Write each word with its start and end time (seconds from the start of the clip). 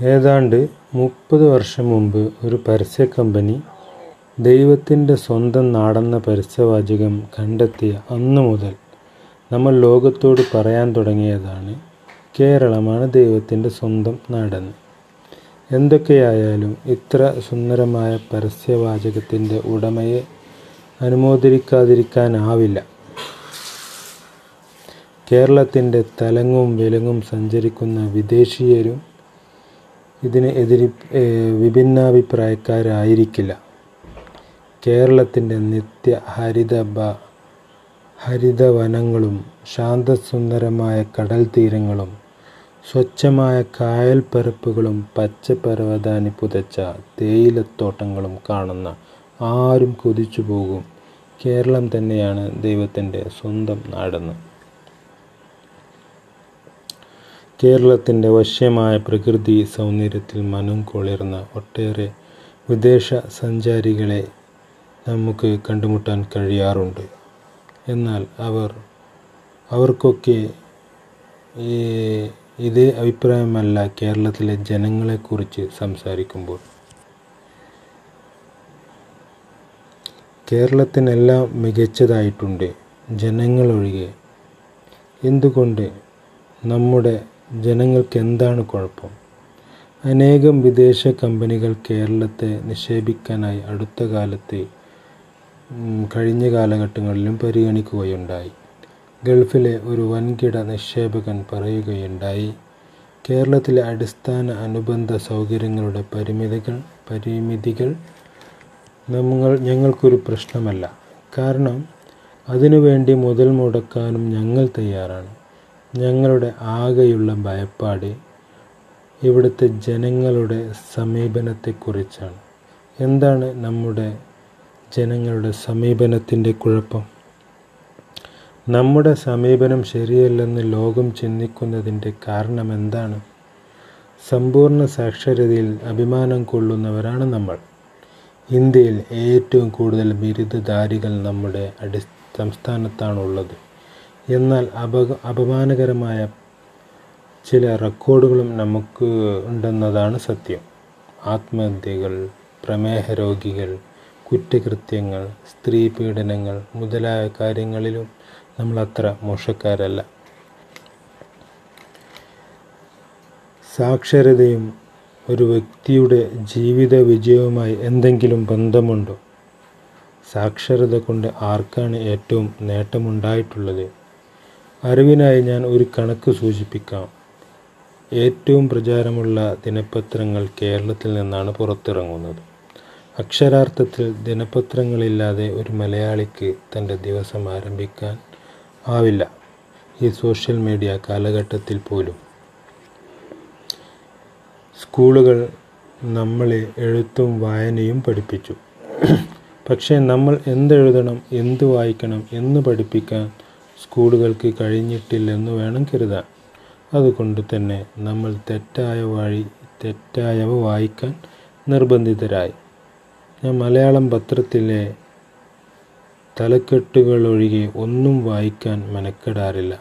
ഏതാണ്ട് 0.00 0.68
മുപ്പത് 0.94 1.48
വർഷം 1.48 1.90
മുമ്പ് 1.90 2.32
ഒരു 2.44 2.60
പരസ്യ 2.68 3.04
കമ്പനി 3.04 3.62
ദൈവത്തിന്റെ 4.38 5.14
സ്വന്തം 5.14 5.72
നാടെന്ന 5.72 6.18
പരസ്യവാചകം 6.18 7.22
കണ്ടെത്തിയ 7.38 8.02
അന്നു 8.10 8.40
മുതൽ 8.40 8.74
നമ്മൾ 9.52 9.74
ലോകത്തോട് 9.74 10.42
പറയാൻ 10.54 10.96
തുടങ്ങിയതാണ് 10.96 11.74
കേരളമാണ് 12.40 13.12
ദൈവത്തിന്റെ 13.12 13.68
സ്വന്തം 13.68 14.18
നാടെന്ന്. 14.30 14.74
എന്തൊക്കെയായാലും 15.70 16.76
ഇത്ര 16.86 17.34
സുന്ദരമായ 17.48 18.18
പരസ്യവാചകത്തിന്റെ 18.32 19.62
ഉടമയെ 19.66 20.20
അനുമോദിക്കാതിരിക്കാനാവില്ല. 21.00 22.78
കേരളത്തിന്റെ 25.32 26.04
തലങ്ങും 26.20 26.76
വിലങ്ങും 26.76 27.20
സഞ്ചരിക്കുന്ന 27.22 28.10
വിദേശീയരും 28.10 29.15
ഇതിന് 30.24 30.46
എതിരി 30.46 30.86
വിഭിന്നാഭിപ്രായക്കാരായിരിക്കില്ല. 31.62 33.52
കേരളത്തിന്റെ 34.86 35.58
നിത്യ 35.58 36.20
ഹരിത 36.26 36.74
ഹരിതവനങ്ങളും 38.18 39.36
ശാന്തസുന്ദരമായ 39.74 41.04
കടൽ 41.16 41.42
തീരങ്ങളും 41.56 42.12
സ്വച്ഛമായ 42.90 43.56
കായൽപ്പരപ്പുകളും 43.80 45.06
പച്ചപ്പരവതാനി 45.18 46.32
പുതച്ച 46.40 46.76
തേയിലത്തോട്ടങ്ങളും 47.20 48.36
കാണുന്ന 48.50 48.88
ആരും 49.40 49.92
കൊതിച്ചു 49.92 50.42
പോകും 50.42 50.84
കേരളം 51.46 51.90
തന്നെയാണ് 51.96 52.62
ദൈവത്തിന്റെ 52.62 53.22
സ്വന്തം 53.38 53.80
നാടെന്ന്. 53.88 54.34
കേരളത്തിന്റെ 57.64 58.28
വശ്യമായ 58.28 58.96
പ്രകൃതി 58.96 59.68
സൗന്ദര്യത്തിൽ 59.74 60.40
മനം 60.42 60.82
കുളിർന്ന 60.82 61.46
ഒട്ടേറെ 61.54 62.12
വിദേശ 62.70 63.14
സഞ്ചാരികളെ 63.14 64.26
നമുക്ക് 65.08 65.58
കണ്ടുമുട്ടാൻ 65.70 66.26
കഴിയാറുണ്ട്. 66.36 67.00
എന്നാൽ 67.88 68.26
അവർ 68.38 68.74
അവർക്കൊക്കെ 69.70 70.50
ഇതേ 72.58 72.90
അഭിപ്രായമല്ല 72.90 73.86
കേരളത്തിലെ 74.02 74.54
ജനങ്ങളെക്കുറിച്ച് 74.54 75.68
സംസാരിക്കുമ്പോൾ. 75.78 76.58
കേരളത്തിനെല്ലാം 80.52 81.62
മികച്ചതായിട്ടുണ്ട് 81.62 82.68
ജനങ്ങളൊഴികെ. 83.10 84.10
എന്തുകൊണ്ട് 85.24 85.86
നമ്മുടെ 86.62 87.16
ജനങ്ങൾക്ക് 87.50 88.18
എന്താണ് 88.18 88.64
കുഴപ്പം? 88.64 89.08
അനേകം 90.04 90.60
വിദേശ 90.60 91.08
കമ്പനികൾ 91.08 91.74
കേരളത്തെ 91.90 92.60
നിക്ഷേപിക്കാനായി 92.64 93.60
അടുത്ത 93.60 94.02
കാലത്തെ 94.02 94.66
കഴിഞ്ഞ 96.16 96.50
കാലഘട്ടങ്ങളിലും 96.52 97.38
പരിഗണിക്കുകയുണ്ടായി. 97.38 98.50
ഗൾഫിലെ 99.24 99.80
ഒരു 99.84 100.02
വൻകിട 100.02 100.56
നിക്ഷേപകൻ 100.56 101.44
പറയുകയുണ്ടായി 101.52 102.54
കേരളത്തിലെ 103.30 103.82
അടിസ്ഥാന 103.82 104.50
അനുബന്ധ 104.50 105.16
സൗകര്യങ്ങളുടെ 105.16 106.04
പരിമിതികൾ 106.14 106.80
പരിമിതികൾ 107.10 107.96
നമ്മൾ 109.10 109.58
ഞങ്ങൾക്കൊരു 109.58 110.22
പ്രശ്നമല്ല. 110.28 110.98
കാരണം 111.38 111.84
അതിനുവേണ്ടി 112.48 113.14
മുതൽ 113.14 113.50
മുടക്കാനും 113.50 114.30
ഞങ്ങൾ 114.30 114.68
തയ്യാറാണ്. 114.78 115.45
ഞങ്ങളുടെ 115.98 116.52
ആകെയുള്ള 116.60 117.34
ഭയപ്പാട് 117.34 118.16
ഇവിടുത്തെ 119.22 119.66
ജനങ്ങളുടെ 119.66 120.72
സമീപനത്തെക്കുറിച്ചാണ്. 120.94 122.38
എന്താണ് 123.00 123.64
നമ്മുടെ 123.64 124.18
ജനങ്ങളുടെ 124.96 125.50
സമീപനത്തിന്റെ 125.50 126.52
കുഴപ്പം? 126.52 127.04
നമ്മുടെ 128.68 129.14
സമീപനം 129.14 129.82
ശരിയല്ലെന്ന് 129.82 130.72
ലോകം 130.72 131.14
ചിന്തിക്കുന്നതിന്റെ 131.14 132.12
കാരണം 132.28 132.72
എന്താണ്? 132.72 133.20
സമ്പൂർണ 134.28 134.86
സാക്ഷരതയിൽ 134.86 135.78
അഭിമാനം 135.84 136.44
കൊള്ളുന്നവരാണ് 136.44 137.32
നമ്മൾ. 137.32 137.58
ഇന്ത്യയിൽ 138.50 139.04
ഏറ്റവും 139.10 139.68
കൂടുതൽ 139.68 140.12
ബിരുദധാരികൾ 140.12 141.22
നമ്മുടെ 141.22 141.72
അടി 141.80 141.98
സംസ്ഥാനത്താണുള്ളത് 142.36 143.65
എന്നാൽ 144.30 144.68
അപ 144.68 144.96
അപമാനകരമായ 145.28 146.28
ചില 147.46 147.76
റെക്കോർഡുകളും 147.76 148.56
നമുക്ക് 148.56 149.08
ഉണ്ടെന്നതാണ് 149.46 150.18
സത്യം. 150.18 150.60
ആത്മഹത്യകൾ 151.26 152.28
പ്രമേഹ 152.64 153.12
രോഗികൾ 153.12 153.78
കുറ്റകൃത്യങ്ങൾ 154.26 155.28
സ്ത്രീ 155.28 155.88
പീഡനങ്ങൾ 155.88 156.62
മുതലായ 156.74 157.30
കാര്യങ്ങളിലും 157.40 158.06
നമ്മൾ 158.60 158.80
അത്ര 158.80 159.16
മോശക്കാരല്ല. 159.22 160.00
സാക്ഷരതയും 163.76 164.74
ഒരു 165.30 165.44
വ്യക്തിയുടെ 165.44 166.30
ജീവിത 166.56 166.94
വിജയവുമായി 166.94 167.78
എന്തെങ്കിലും 167.80 168.46
ബന്ധമുണ്ടോ? 168.46 169.18
സാക്ഷരത 170.32 170.98
കൊണ്ട് 170.98 171.28
ആർക്കാണ് 171.40 171.96
ഏറ്റവും 171.96 172.54
നേട്ടമുണ്ടായിട്ടുള്ളത്? 172.60 174.05
അറിവിനായി 174.84 175.42
ഞാൻ 175.42 175.66
ഒരു 175.66 175.86
കണക്ക് 175.98 176.30
സൂചിപ്പിക്കാം. 176.30 177.08
ഏറ്റവും 178.12 178.68
പ്രചാരമുള്ള 178.68 179.56
ദിനപത്രങ്ങൾ 179.66 180.48
കേരളത്തിൽ 180.62 181.14
നിന്നാണ് 181.14 181.50
പുറത്തിറങ്ങുന്നത്. 181.50 182.36
അക്ഷരാർത്ഥത്തിൽ 183.18 184.12
ദിനപത്രങ്ങളില്ലാതെ 184.12 185.48
ഒരു 185.48 185.72
മലയാളിക്ക് 185.72 186.54
തന്റെ 186.78 186.96
ദിവസം 186.96 187.52
ആരംഭിക്കാൻ 187.52 188.18
ആവില്ല. 188.88 189.30
ഈ 190.02 190.10
സോഷ്യൽ 190.10 190.56
മീഡിയ 190.56 190.98
കാലഘട്ടത്തിൽ 191.10 191.80
പോലും. 191.88 192.14
സ്കൂളുകൾ 194.82 195.48
നമ്മളെ 196.04 196.66
എഴുത്തും 196.78 197.40
വായനയും 197.40 198.02
പഠിപ്പിച്ചു. 198.02 198.54
പക്ഷേ 199.70 199.98
നമ്മൾ 199.98 200.40
എന്തെഴുതണം 200.46 201.22
എന്ത് 201.32 201.64
വായിക്കണം 201.64 202.28
എന്ന് 202.32 202.60
പഠിപ്പിക്കാൻ 202.60 203.32
സ്കൂളുകൾക്ക് 203.82 204.54
കഴിഞ്ഞിട്ടില്ലെന്ന് 204.60 205.52
വേണം 205.52 205.86
കരുതാൻ. 205.94 206.24
അതുകൊണ്ട് 206.94 207.40
തന്നെ 207.54 207.86
നമ്മൾ 207.98 208.36
തെറ്റായ 208.50 209.02
വഴി 209.02 209.46
തെറ്റായവ 209.84 210.60
വായിക്കാൻ 210.62 211.14
നിർബന്ധിതരായി. 211.68 212.52
ഞാൻ 213.44 213.58
മലയാളം 213.58 214.10
പത്രത്തിലെ 214.10 214.94
തലക്കെട്ടുകൾ 216.40 217.26
ഒഴികെ 217.26 217.72
ഒന്നും 217.76 218.24
വായിക്കാൻ 218.24 218.92
മെനക്കെടാറില്ല. 218.94 219.80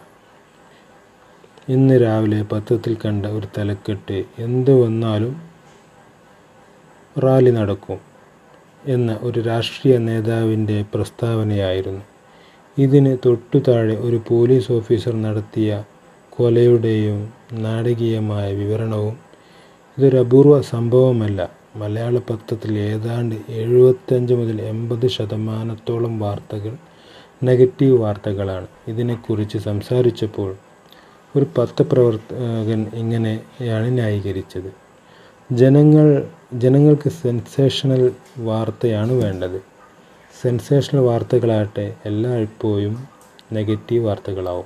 ഇന്ന് 1.70 2.02
രാവിലെ 2.02 2.44
പത്രത്തിൽ 2.44 2.98
കണ്ട 3.06 3.26
ഒരു 3.26 3.48
തലക്കെട്ട് 3.58 4.26
എന്ത് 4.40 4.74
വന്നാലും 4.74 5.42
റാലി 7.20 7.52
നടക്കും 7.52 8.00
എന്ന 8.86 9.20
ഒരു 9.22 9.40
രാഷ്ട്രീയ 9.40 9.98
നേതാവിന്റെ 9.98 10.86
പ്രസ്താവനയായിരുന്നു. 10.94 12.15
ഇതിന് 12.78 13.18
തൊട്ടു 13.26 13.58
താഴെ 13.68 13.94
ഒരു 13.98 14.22
പോലീസ് 14.30 14.72
ഓഫീസർ 14.72 15.14
നടത്തിയ 15.22 15.70
കൊലയുടെയും 16.30 17.20
നാടകീയമായ 17.66 18.48
വിവരണവും 18.54 19.16
ഇതൊരു 19.98 20.18
അപൂർവ 20.18 20.62
സംഭവമല്ല. 20.62 21.42
മലയാള 21.76 22.18
പത്രത്തിൽ 22.30 22.74
ഏതാണ്ട് 22.80 23.36
എഴുപത്തഞ്ച് 23.62 24.34
മുതൽ 24.34 24.62
എൺപത് 24.62 25.08
ശതമാനത്തോളം 25.08 26.20
വാർത്തകൾ 26.20 26.74
നെഗറ്റീവ് 27.44 27.96
വാർത്തകളാണ്. 28.04 28.68
ഇതിനെക്കുറിച്ച് 28.88 29.58
സംസാരിച്ചപ്പോൾ 29.58 30.52
ഒരു 31.36 31.46
പത്രപ്രവർത്തകൻ 31.58 32.82
ഇങ്ങനെയാണ് 33.02 33.88
ന്യായീകരിച്ചത്. 33.98 34.70
ജനങ്ങൾ 35.50 36.08
ജനങ്ങൾക്ക് 36.64 37.10
സെൻസേഷണൽ 37.22 38.04
വാർത്തയാണ് 38.50 39.14
വേണ്ടത്. 39.24 39.58
സെൻസേഷണൽ 40.42 41.00
വാർത്തകളാകട്ടെ 41.00 41.98
എല്ലായ്പ്പോഴും 42.06 43.08
നെഗറ്റീവ് 43.54 44.06
വാർത്തകളാവും. 44.06 44.66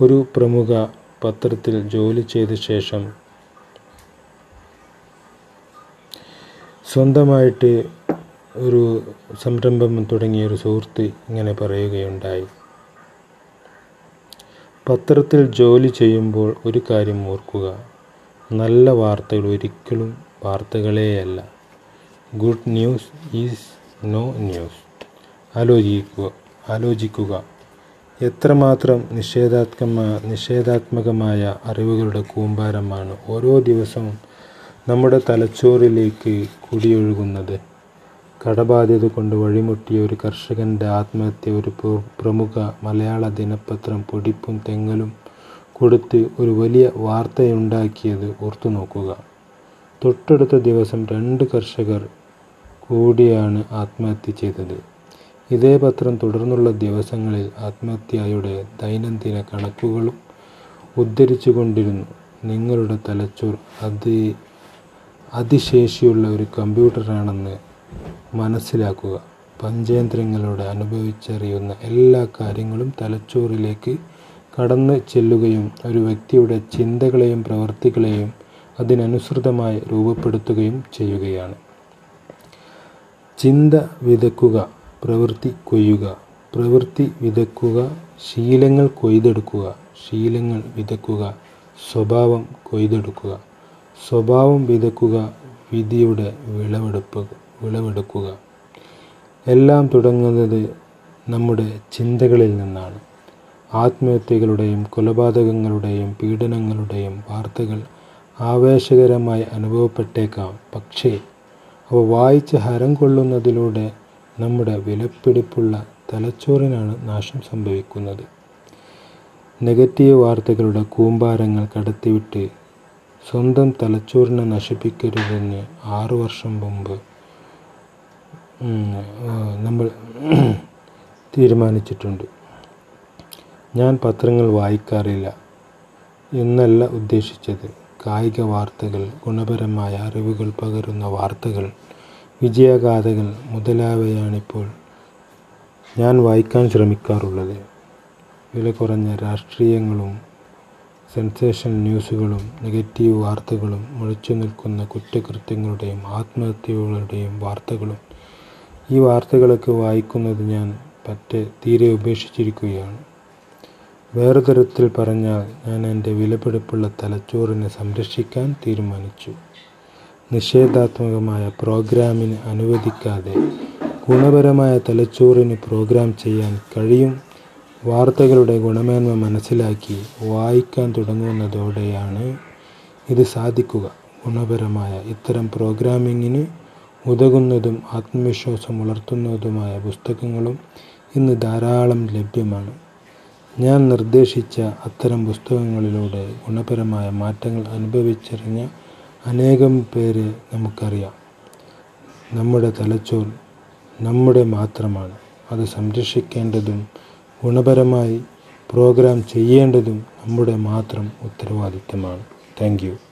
ഒരു 0.00 0.26
പ്രമുഖ 0.36 0.86
പത്രത്തിൽ 1.24 1.88
ജോലി 1.88 2.20
ചെയ്ത 2.20 2.54
ശേഷം 2.54 3.12
സ്വന്തമായിട്ട് 6.92 7.84
ഒരു 8.56 9.02
സംരംഭം 9.42 10.04
തുടങ്ങിയ 10.12 10.46
ഒരു 10.46 10.54
സുഹൃത്ത് 10.54 11.02
ഇങ്ങനെ 11.02 11.52
പറയുകയുണ്ടായി. 11.52 12.46
പത്രത്തിൽ 14.88 15.46
ജോലി 15.46 15.88
ചെയ്യുമ്പോൾ 15.88 16.56
ഒരു 16.66 16.80
കാര്യം 16.90 17.28
ഓർക്കുക. 17.28 17.84
നല്ല 18.52 18.90
വാർത്തകൾ 18.90 19.46
ഒരിക്കലും 19.48 20.24
വാർത്തകളേയല്ല. 20.44 21.48
Good 22.34 22.68
news 22.68 23.36
is 23.36 23.85
no 24.04 24.34
news 24.38 24.80
ആലോചിക്കുക 25.58 26.30
ആലോചിക്കുക 26.70 27.44
എത്രമാത്രം 28.22 29.02
നിഷേധാത്മ 29.12 30.02
നിഷേധാത്മകമായ 30.24 31.54
അറിവുകളുടെ 31.66 32.22
കൂമ്പാരമാണ് 32.22 33.16
ഓരോ 33.28 33.60
ദിവസവും 33.60 34.18
നമ്മുടെ 34.88 35.20
തലച്ചോറിലേക്ക് 35.28 36.48
കുടിയൊഴുകുന്നത്. 36.66 37.60
കടബാധ്യത 38.44 39.06
കൊണ്ട് 39.06 39.36
വഴിമുട്ടിയ 39.36 40.00
ഒരു 40.00 40.16
കർഷകന്റെ 40.24 40.86
ആത്മഹത്യ 40.86 41.50
ഒരു 41.50 41.70
പ്രമുഖ 42.20 42.72
മലയാള 42.82 43.28
ദിനപത്രം 43.28 44.02
പൊടിപ്പും 44.02 44.60
തെങ്ങലും 44.68 45.12
കൊടുത്ത് 45.72 46.26
ഒരു 46.38 46.50
വലിയ 46.50 46.90
വാർത്തയുണ്ടാക്കിയത് 46.96 48.36
ഓർത്തു 48.42 48.68
നോക്കുക 48.68 49.16
തൊട്ടടുത്ത 50.04 50.56
ദിവസം 50.56 51.06
രണ്ട് 51.06 51.44
കർഷകർ 51.44 52.08
കൂടിയാണ് 52.88 53.64
ആത്മഹത്യ 53.72 54.32
ചെയ്തത്. 54.32 54.76
ഇതേ 55.50 55.76
പത്രം 55.76 56.16
തുടർന്നുള്ള 56.16 56.70
ദിവസങ്ങളിൽ 56.70 57.50
ആത്മഹത്യയുടെ 57.58 58.66
ദൈനംദിന 58.82 59.40
കണക്കുകളും 59.40 60.16
ഉദ്ധരിച്ചുകൊണ്ടിരുന്നു. 60.98 62.06
നിങ്ങളുടെ 62.44 62.98
തലച്ചോർ 63.08 63.54
അതി 63.82 64.36
അതിശേഷിയുള്ള 65.34 66.28
ഒരു 66.28 66.46
കമ്പ്യൂട്ടറാണെന്ന് 66.58 67.56
മനസ്സിലാക്കുക. 68.36 69.22
പഞ്ചേന്ദ്രങ്ങളോട് 69.62 70.62
അനുഭവിച്ചറിയുന്ന 70.62 71.74
എല്ലാ 71.82 72.26
കാര്യങ്ങളും 72.40 72.92
തലച്ചോറിലേക്ക് 73.02 73.96
കടന്നു 74.56 75.00
ചെല്ലുകയും 75.12 75.70
ഒരു 75.86 75.98
വ്യക്തിയുടെ 75.98 76.62
ചിന്തകളെയും 76.72 77.44
പ്രവൃത്തികളെയും 77.44 78.32
അതിനനുസൃതമായി 78.80 79.82
രൂപപ്പെടുത്തുകയും 79.92 80.84
ചെയ്യുകയാണ്. 80.94 81.65
ചിന്ത 83.38 83.74
വിതക്കുക 84.02 84.68
പ്രവൃത്തി 85.04 85.54
കൊയ്യുക. 85.64 86.16
പ്രവൃത്തി 86.54 87.12
വിതക്കുക 87.22 87.96
ശീലങ്ങൾ 88.28 88.86
കൊയ്തെടുക്കുക. 88.86 89.74
ശീലങ്ങൾ 90.08 90.62
വിതക്കുക 90.76 91.34
സ്വഭാവം 91.92 92.48
കൊയ്തെടുക്കുക. 92.62 93.40
സ്വഭാവം 94.08 94.66
വിതക്കുക 94.66 95.32
വിധിയുടെ 95.72 96.36
വിളവെടുപ്പ് 96.46 97.28
വിളവെടുക്കുക. 97.62 98.38
എല്ലാം 99.46 99.90
തുടങ്ങുന്നത് 99.94 100.76
നമ്മുടെ 101.28 101.80
ചിന്തകളിൽ 101.92 102.56
നിന്നാണ്. 102.56 102.98
ആത്മഹത്യകളുടെയും 103.74 104.82
കൊലപാതകങ്ങളുടെയും 104.90 106.16
പീഡനങ്ങളുടെയും 106.22 107.24
വാർത്തകൾ 107.30 107.82
ആവേശകരമായി 108.40 109.42
അനുഭവപ്പെട്ടേക്കാം. 109.42 110.58
പക്ഷേ 110.74 111.18
അവ 111.90 111.98
വായിച്ച് 112.12 112.56
ഹരം 112.56 112.92
കൊള്ളുന്നതിലൂടെ 112.94 113.84
നമ്മുടെ 114.40 114.74
വിലപ്പിടിപ്പുള്ള 114.86 115.74
തലച്ചോറിനാണ് 116.12 116.94
നാശം 117.08 117.40
സംഭവിക്കുന്നത്. 117.50 118.24
നെഗറ്റീവ് 119.60 120.16
വാർത്തകളുടെ 120.22 120.82
കൂമ്പാരങ്ങൾ 120.94 121.64
കടത്തിവിട്ട് 121.74 122.42
സ്വന്തം 123.28 123.68
തലച്ചോറിനെ 123.82 124.44
നശിപ്പിക്കരുതെന്ന് 124.54 125.60
ആറു 125.98 126.16
വർഷം 126.22 126.52
മുമ്പ് 126.60 126.96
നമ്മൾ 129.66 129.86
തീരുമാനിച്ചിട്ടുണ്ട്. 131.36 132.26
ഞാൻ 133.76 133.92
പത്രങ്ങൾ 134.04 134.46
വായിക്കാറില്ല 134.58 135.26
എന്നല്ല 136.32 136.84
ഉദ്ദേശിച്ചത്. 136.98 137.68
കായിക 138.06 138.40
വാർത്തകൾ 138.40 139.08
ഗുണപരമായ 139.26 139.96
അറിവുകൾ 139.96 140.52
പകരുന്ന 140.62 141.06
വാർത്തകൾ 141.06 141.70
വിജയഗാഥകൾ 142.42 143.36
മുതലായവയാണിപ്പോൾ 143.50 144.66
ഞാൻ 145.98 146.22
വായിക്കാൻ 146.22 146.70
ശ്രമിക്കാറുള്ളത്. 146.70 147.56
വില 148.54 148.70
കുറഞ്ഞ 148.70 149.16
രാഷ്ട്രീയങ്ങളും 149.16 150.20
സെൻസേഷൻ 151.14 151.82
ന്യൂസുകളും 151.82 152.50
നെഗറ്റീവ് 152.62 153.22
വാർത്തകളും 153.22 153.86
മുഴച്ചു 153.90 154.32
നിൽക്കുന്ന 154.32 154.84
കുറ്റകൃത്യങ്ങളുടെയും 154.84 156.02
ആത്മഹത്യകളുടെയും 156.06 157.40
വാർത്തകളും. 157.40 157.98
ഈ 158.90 158.98
വാർത്തകളൊക്കെ 158.98 159.72
വായിക്കുന്നത് 159.72 160.42
ഞാൻ 160.42 160.78
പറ്റേ 161.08 161.46
തീരെ 161.66 161.92
ഉപേക്ഷിച്ചിരിക്കുകയാണ്. 161.92 162.98
വേറെ 164.16 164.40
തരത്തിൽ 164.40 164.88
പറഞ്ഞാൽ 164.88 165.70
ഞാൻ 165.70 165.86
എന്റെ 165.86 166.12
വിലപിടിപ്പുള്ള 166.12 166.90
തലച്ചോറിനെ 167.02 167.68
സംരക്ഷിക്കാൻ 167.68 168.54
തീരുമാനിച്ചു. 168.66 169.32
നിഷേധാത്മകമായ 170.32 171.50
പ്രോഗ്രാമിന് 171.62 172.36
അനുവദിക്കാതെ 172.44 173.34
ഗുണപരമായ 174.10 174.78
തലച്ചോറിന് 174.78 175.56
പ്രോഗ്രാം 175.68 176.14
ചെയ്യാൻ 176.22 176.60
കഴിയും. 176.76 177.20
വാർത്തകളുടെ 177.84 178.58
ഗുണമേന്മ 178.58 179.14
മനസ്സിലാക്കി 179.14 179.98
വായിക്കാൻ 180.28 180.94
തുടങ്ങുന്നതോടെയാണ് 180.98 182.36
ഇത് 183.10 183.22
സാധിക്കുക. 183.26 183.90
ഗുണപരമായ 184.26 185.02
ഇത്തരം 185.06 185.50
പ്രോഗ്രാമിങ്ങിന് 185.54 186.46
ഉതകുന്നതും 187.06 187.82
ആത്മവിശ്വാസം 187.92 188.80
വളർത്തുന്നതുമായ 188.80 189.78
പുസ്തകങ്ങളും 189.78 190.58
ഇന്ന് 191.16 191.40
ധാരാളം 191.42 192.06
ലഭ്യമാണ്. 192.06 192.85
ഞാൻ 193.60 193.88
നിർദ്ദേശിച്ച 193.88 194.60
അത്തരം 194.60 195.26
പുസ്തകങ്ങളിലൂടെ 195.26 196.34
ഗുണപരമായ 196.48 197.10
മാറ്റങ്ങൾ 197.10 197.68
അനുഭവിച്ചറിഞ്ഞ 197.68 198.68
അനേകം 199.26 199.86
പേരെ 199.94 200.34
നമുക്കറിയാം. 200.54 201.14
നമ്മുടെ 202.34 202.72
തലച്ചോർ 202.80 203.26
നമ്മുടെ 204.00 204.44
മാത്രമാണ്. 204.44 205.18
അത് 205.52 205.64
സംരക്ഷിക്കേണ്ടതും 205.64 206.88
ഗുണപരമായി 207.44 208.20
പ്രോഗ്രാം 208.72 209.24
ചെയ്യേണ്ടതും 209.24 210.06
നമ്മുടെ 210.26 210.56
മാത്രം 210.56 211.12
ഉത്തരവാദിത്തമാണ്. 211.22 212.24
താങ്ക് 212.60 213.05